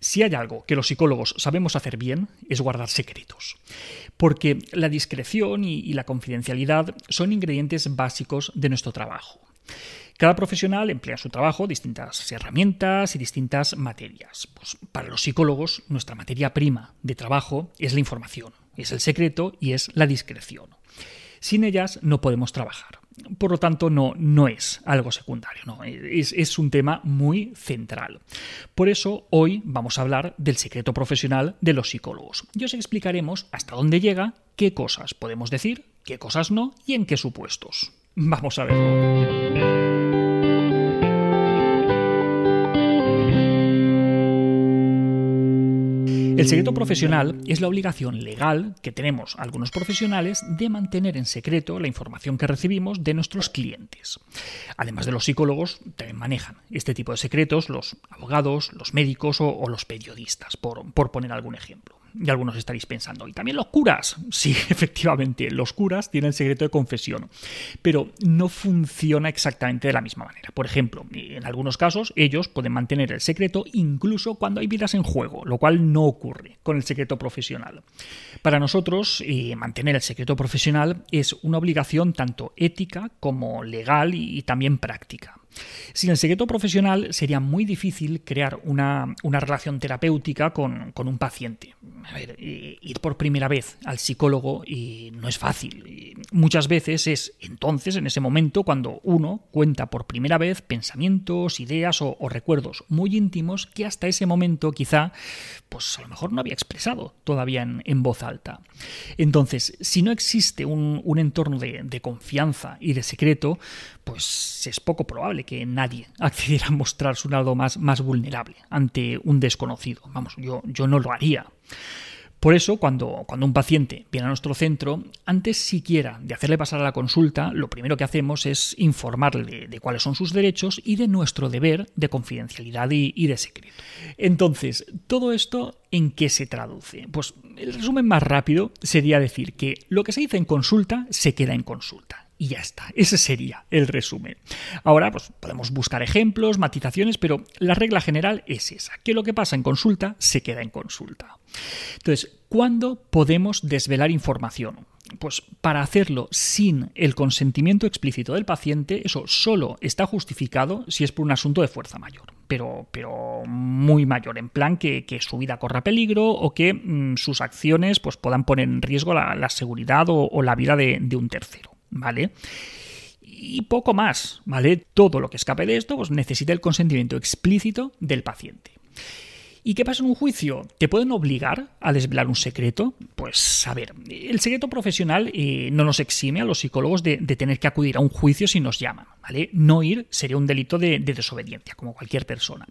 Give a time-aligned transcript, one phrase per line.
[0.00, 3.56] Si hay algo que los psicólogos sabemos hacer bien es guardar secretos,
[4.16, 9.40] porque la discreción y, la confidencialidad son ingredientes básicos de nuestro trabajo.
[10.16, 14.48] Cada profesional emplea en su trabajo distintas herramientas y distintas materias.
[14.54, 19.52] Pues para los psicólogos, nuestra materia prima de trabajo es la información, es el secreto
[19.60, 20.70] y es la discreción.
[21.40, 22.98] Sin ellas no podemos trabajar.
[23.38, 28.20] Por lo tanto, no, no es algo secundario, no, es, es un tema muy central.
[28.74, 32.46] Por eso, hoy vamos a hablar del secreto profesional de los psicólogos.
[32.54, 37.06] Y os explicaremos hasta dónde llega, qué cosas podemos decir, qué cosas no y en
[37.06, 37.92] qué supuestos.
[38.14, 39.97] Vamos a verlo.
[46.38, 51.80] El secreto profesional es la obligación legal que tenemos algunos profesionales de mantener en secreto
[51.80, 54.20] la información que recibimos de nuestros clientes.
[54.76, 59.68] Además de los psicólogos, también manejan este tipo de secretos los abogados, los médicos o,
[59.68, 61.97] los periodistas, por, por poner algún ejemplo.
[62.14, 64.16] Y algunos estaréis pensando, ¿y también los curas?
[64.30, 67.28] Sí, efectivamente, los curas tienen secreto de confesión,
[67.82, 70.50] pero no funciona exactamente de la misma manera.
[70.52, 75.02] Por ejemplo, en algunos casos ellos pueden mantener el secreto incluso cuando hay vidas en
[75.02, 77.82] juego, lo cual no ocurre con el secreto profesional.
[78.42, 84.42] Para nosotros, eh, mantener el secreto profesional es una obligación tanto ética como legal y
[84.42, 85.38] también práctica.
[85.92, 91.74] Sin el secreto profesional sería muy difícil crear una, relación terapéutica con, un paciente.
[92.04, 96.07] A ver, ir por primera vez al psicólogo y no es fácil.
[96.32, 102.02] Muchas veces es entonces, en ese momento, cuando uno cuenta por primera vez pensamientos, ideas
[102.02, 105.12] o, recuerdos muy íntimos que hasta ese momento quizá,
[105.68, 108.60] pues a lo mejor no había expresado todavía en, voz alta.
[109.16, 113.58] Entonces, si no existe un, entorno de, de confianza y de secreto,
[114.04, 119.18] pues es poco probable que nadie accediera a mostrar su lado más, más vulnerable ante
[119.24, 120.02] un desconocido.
[120.12, 121.46] Vamos, yo, yo no lo haría.
[122.40, 126.80] Por eso, cuando, cuando, un paciente viene a nuestro centro, antes siquiera de hacerle pasar
[126.80, 130.96] a la consulta, lo primero que hacemos es informarle de, cuáles son sus derechos y
[130.96, 133.74] de nuestro deber de confidencialidad y, y, de secreto.
[134.16, 137.08] Entonces, ¿todo esto en qué se traduce?
[137.10, 141.34] Pues el resumen más rápido sería decir que lo que se dice en consulta se
[141.34, 142.84] queda en consulta y ya está.
[142.94, 144.38] Ese sería el resumen.
[144.84, 149.34] Ahora, pues podemos buscar ejemplos, matizaciones, pero la regla general es esa, que lo que
[149.34, 151.38] pasa en consulta se queda en consulta.
[151.94, 154.86] Entonces, ¿cuándo podemos desvelar información?
[155.18, 161.12] Pues para hacerlo sin el consentimiento explícito del paciente, eso solo está justificado si es
[161.12, 165.58] por un asunto de fuerza mayor, pero, pero muy mayor, en plan que, su vida
[165.58, 170.42] corra peligro o que mm, sus acciones pues, puedan poner en riesgo la, seguridad o,
[170.42, 171.67] la vida de un tercero.
[171.90, 172.30] ¿Vale?
[173.20, 174.84] Y poco más, ¿vale?
[174.94, 178.72] Todo lo que escape de esto pues necesita el consentimiento explícito del paciente.
[179.64, 180.66] ¿Y qué pasa en un juicio?
[180.78, 182.94] ¿Te pueden obligar a desvelar un secreto?
[183.14, 187.58] Pues a ver, el secreto profesional eh, no nos exime a los psicólogos de, tener
[187.58, 189.50] que acudir a un juicio si nos llaman, ¿vale?
[189.52, 192.66] No ir sería un delito de, de, desobediencia, como cualquier persona.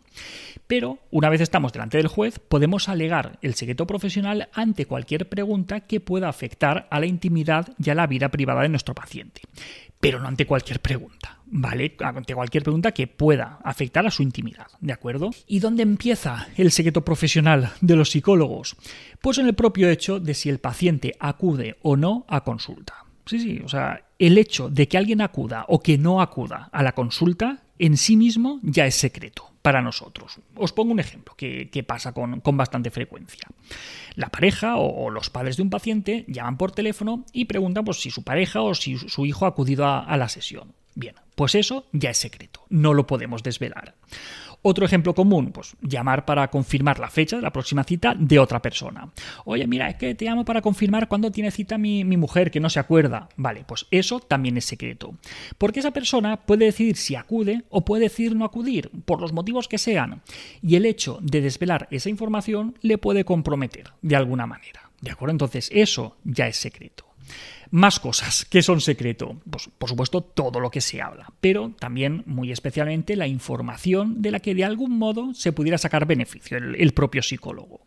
[0.66, 5.82] Pero, una vez estamos delante del juez, podemos alegar el secreto profesional ante cualquier pregunta
[5.82, 9.42] que pueda afectar a la intimidad y a la vida privada de nuestro paciente
[10.00, 11.96] pero no ante cualquier pregunta, ¿vale?
[12.00, 15.32] Ante cualquier pregunta que pueda afectar a su intimidad, ¿de acuerdo?
[15.48, 18.76] ¿Y dónde empieza el secreto profesional de los psicólogos?
[19.22, 23.06] Pues en el propio hecho de si el paciente acude o no a consulta.
[23.26, 26.82] Sí, sí, o sea, el hecho de que alguien acuda o que no acuda a
[26.82, 30.40] la consulta en sí mismo ya es secreto para nosotros.
[30.56, 33.48] Os pongo un ejemplo que, pasa con, bastante frecuencia.
[34.16, 38.10] La pareja o, los padres de un paciente llaman por teléfono y preguntan pues, si
[38.10, 40.74] su pareja o si su hijo ha acudido a la sesión.
[40.98, 43.94] Bien, pues eso ya es secreto, no lo podemos desvelar.
[44.64, 48.64] Otro ejemplo común, pues llamar para confirmar la fecha de la próxima cita de otra
[48.64, 49.12] persona.
[49.46, 52.60] Oye, mira, es que te llamo para confirmar cuándo tiene cita mi, mi mujer, que
[52.60, 53.30] no se acuerda.
[53.36, 55.14] Vale, pues eso también es secreto.
[55.60, 59.68] Porque esa persona puede decidir si acude o puede decidir no acudir, por los motivos
[59.68, 60.24] que sean.
[60.64, 64.90] Y el hecho de desvelar esa información le puede comprometer de alguna manera.
[65.00, 65.34] ¿De acuerdo?
[65.34, 67.07] Entonces, eso ya es secreto.
[67.72, 69.38] Más cosas que son secreto.
[69.50, 74.32] Pues, por supuesto, todo lo que se habla, pero también, muy especialmente, la información de
[74.32, 77.82] la que de algún modo se pudiera sacar beneficio el, propio psicólogo.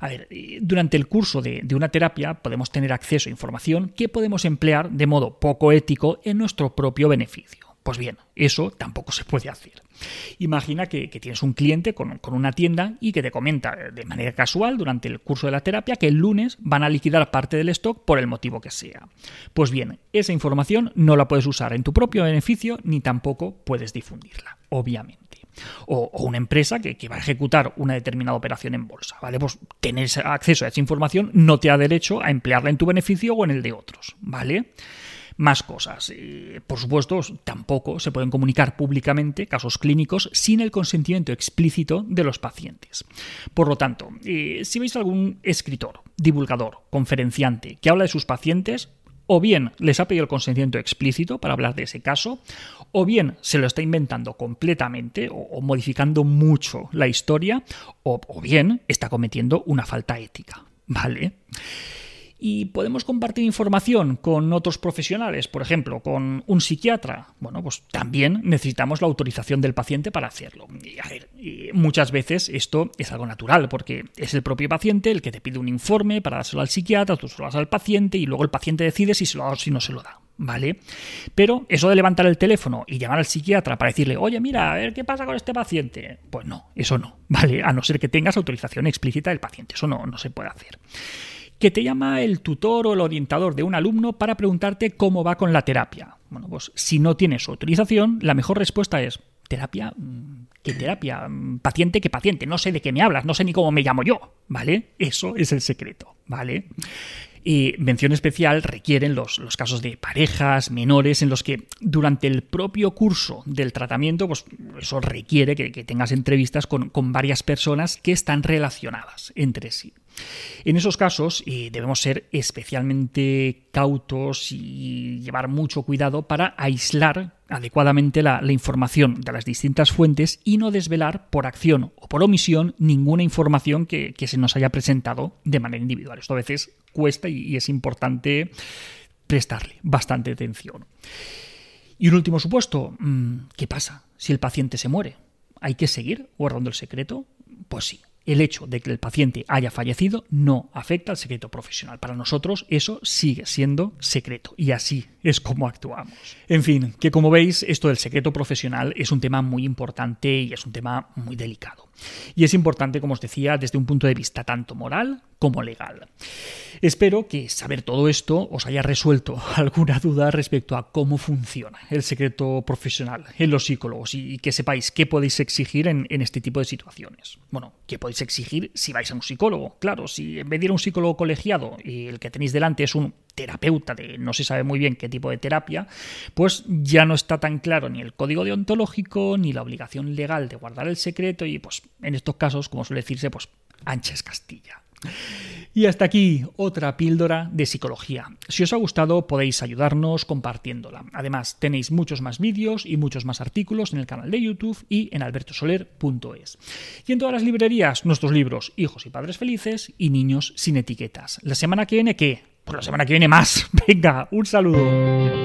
[0.00, 4.08] A ver, eh, durante el curso de, una terapia podemos tener acceso a información que
[4.08, 7.66] podemos emplear de modo poco ético en nuestro propio beneficio.
[7.82, 9.82] Pues bien, eso tampoco se puede hacer.
[10.38, 14.76] Imagina que, tienes un cliente con, una tienda y que te comenta de manera casual
[14.78, 18.04] durante el curso de la terapia que el lunes van a liquidar parte del stock
[18.04, 19.08] por el motivo que sea.
[19.54, 23.92] Pues bien, esa información no la puedes usar en tu propio beneficio ni tampoco puedes
[23.92, 25.18] difundirla, obviamente.
[25.86, 29.40] O, una empresa que, que, va a ejecutar una determinada operación en bolsa, ¿vale?
[29.40, 33.34] Pues tener acceso a esa información no te da derecho a emplearla en tu beneficio
[33.34, 34.72] o en el de otros, ¿vale?
[35.38, 36.12] Más cosas.
[36.66, 42.38] por supuesto, tampoco se pueden comunicar públicamente casos clínicos sin el consentimiento explícito de los
[42.38, 43.04] pacientes.
[43.54, 48.90] Por lo tanto, si veis algún escritor, divulgador, conferenciante que habla de sus pacientes,
[49.28, 52.40] o bien les ha pedido el consentimiento explícito para hablar de ese caso,
[52.92, 57.62] o bien se lo está inventando completamente o, modificando mucho la historia,
[58.02, 60.64] o bien está cometiendo una falta ética.
[60.86, 61.34] ¿Vale?
[62.38, 67.34] Y podemos compartir información con otros profesionales, por ejemplo, con un psiquiatra.
[67.40, 70.68] Bueno, pues también necesitamos la autorización del paciente para hacerlo.
[70.82, 71.28] Y, a ver,
[71.72, 75.58] muchas veces esto es algo natural, porque es el propio paciente el que te pide
[75.58, 78.50] un informe para dárselo al psiquiatra, tú se lo das al paciente y luego el
[78.50, 80.20] paciente decide si se lo da o si no se lo da.
[80.40, 80.78] ¿Vale?
[81.34, 84.76] Pero eso de levantar el teléfono y llamar al psiquiatra para decirle, oye, mira, a
[84.76, 87.60] ver qué pasa con este paciente, pues no, eso no, ¿vale?
[87.64, 90.78] A no ser que tengas autorización explícita del paciente, eso no, no se puede hacer
[91.58, 95.36] que te llama el tutor o el orientador de un alumno para preguntarte cómo va
[95.36, 96.16] con la terapia.
[96.30, 101.26] Bueno, pues si no tienes autorización, la mejor respuesta es terapia, mm, ¿qué terapia?
[101.28, 102.46] Mm, paciente, ¿qué paciente?
[102.46, 104.90] No sé de qué me hablas, no sé ni cómo me llamo yo, ¿vale?
[104.98, 106.66] Eso es el secreto, ¿vale?
[107.44, 112.42] Y mención especial requieren los, los, casos de parejas menores en los que durante el
[112.42, 114.44] propio curso del tratamiento, pues
[114.78, 119.94] eso requiere que, tengas entrevistas con, con, varias personas que están relacionadas entre sí.
[120.64, 128.40] En esos casos debemos ser especialmente cautos y llevar mucho cuidado para aislar adecuadamente la,
[128.52, 133.86] información de las distintas fuentes y no desvelar por acción o por omisión ninguna información
[133.86, 136.18] que, se nos haya presentado de manera individual.
[136.18, 138.50] Esto a veces cuesta y, y es importante
[139.26, 140.84] prestarle bastante atención.
[141.98, 145.16] Y un último supuesto, mm, ¿qué pasa si el paciente se muere?
[145.60, 147.24] ¿Hay que seguir guardando el secreto?
[147.68, 151.98] Pues sí, el hecho de que el paciente haya fallecido no afecta al secreto profesional.
[151.98, 156.12] Para nosotros eso sigue siendo secreto y así es como actuamos.
[156.48, 160.52] En fin, que como veis, esto del secreto profesional es un tema muy importante y
[160.52, 161.87] es un tema muy delicado.
[162.34, 166.08] Y es importante, como os decía, desde un punto de vista tanto moral como legal.
[166.80, 172.02] Espero que saber todo esto os haya resuelto alguna duda respecto a cómo funciona el
[172.02, 176.66] secreto profesional en los psicólogos y que sepáis qué podéis exigir en, este tipo de
[176.66, 177.38] situaciones.
[177.50, 179.76] Bueno, qué podéis exigir si vais a un psicólogo.
[179.78, 182.84] Claro, si en vez de ir a un psicólogo colegiado y el que tenéis delante
[182.84, 185.86] es un terapeuta de no se sabe muy bien qué tipo de terapia,
[186.34, 190.56] pues ya no está tan claro ni el código deontológico ni la obligación legal de
[190.56, 193.48] guardar el secreto y pues en estos casos, como suele decirse, pues
[193.84, 194.82] ancha es Castilla.
[195.72, 198.26] Y hasta aquí otra píldora de psicología.
[198.48, 201.04] Si os ha gustado podéis ayudarnos compartiéndola.
[201.12, 205.08] Además tenéis muchos más vídeos y muchos más artículos en el canal de YouTube y
[205.14, 206.58] en albertosoler.es.
[207.06, 211.38] Y en todas las librerías nuestros libros Hijos y Padres Felices y Niños sin etiquetas.
[211.44, 212.47] La semana que viene, ¿qué?
[212.68, 213.66] Pues la semana que viene más.
[213.88, 215.37] Venga, un saludo.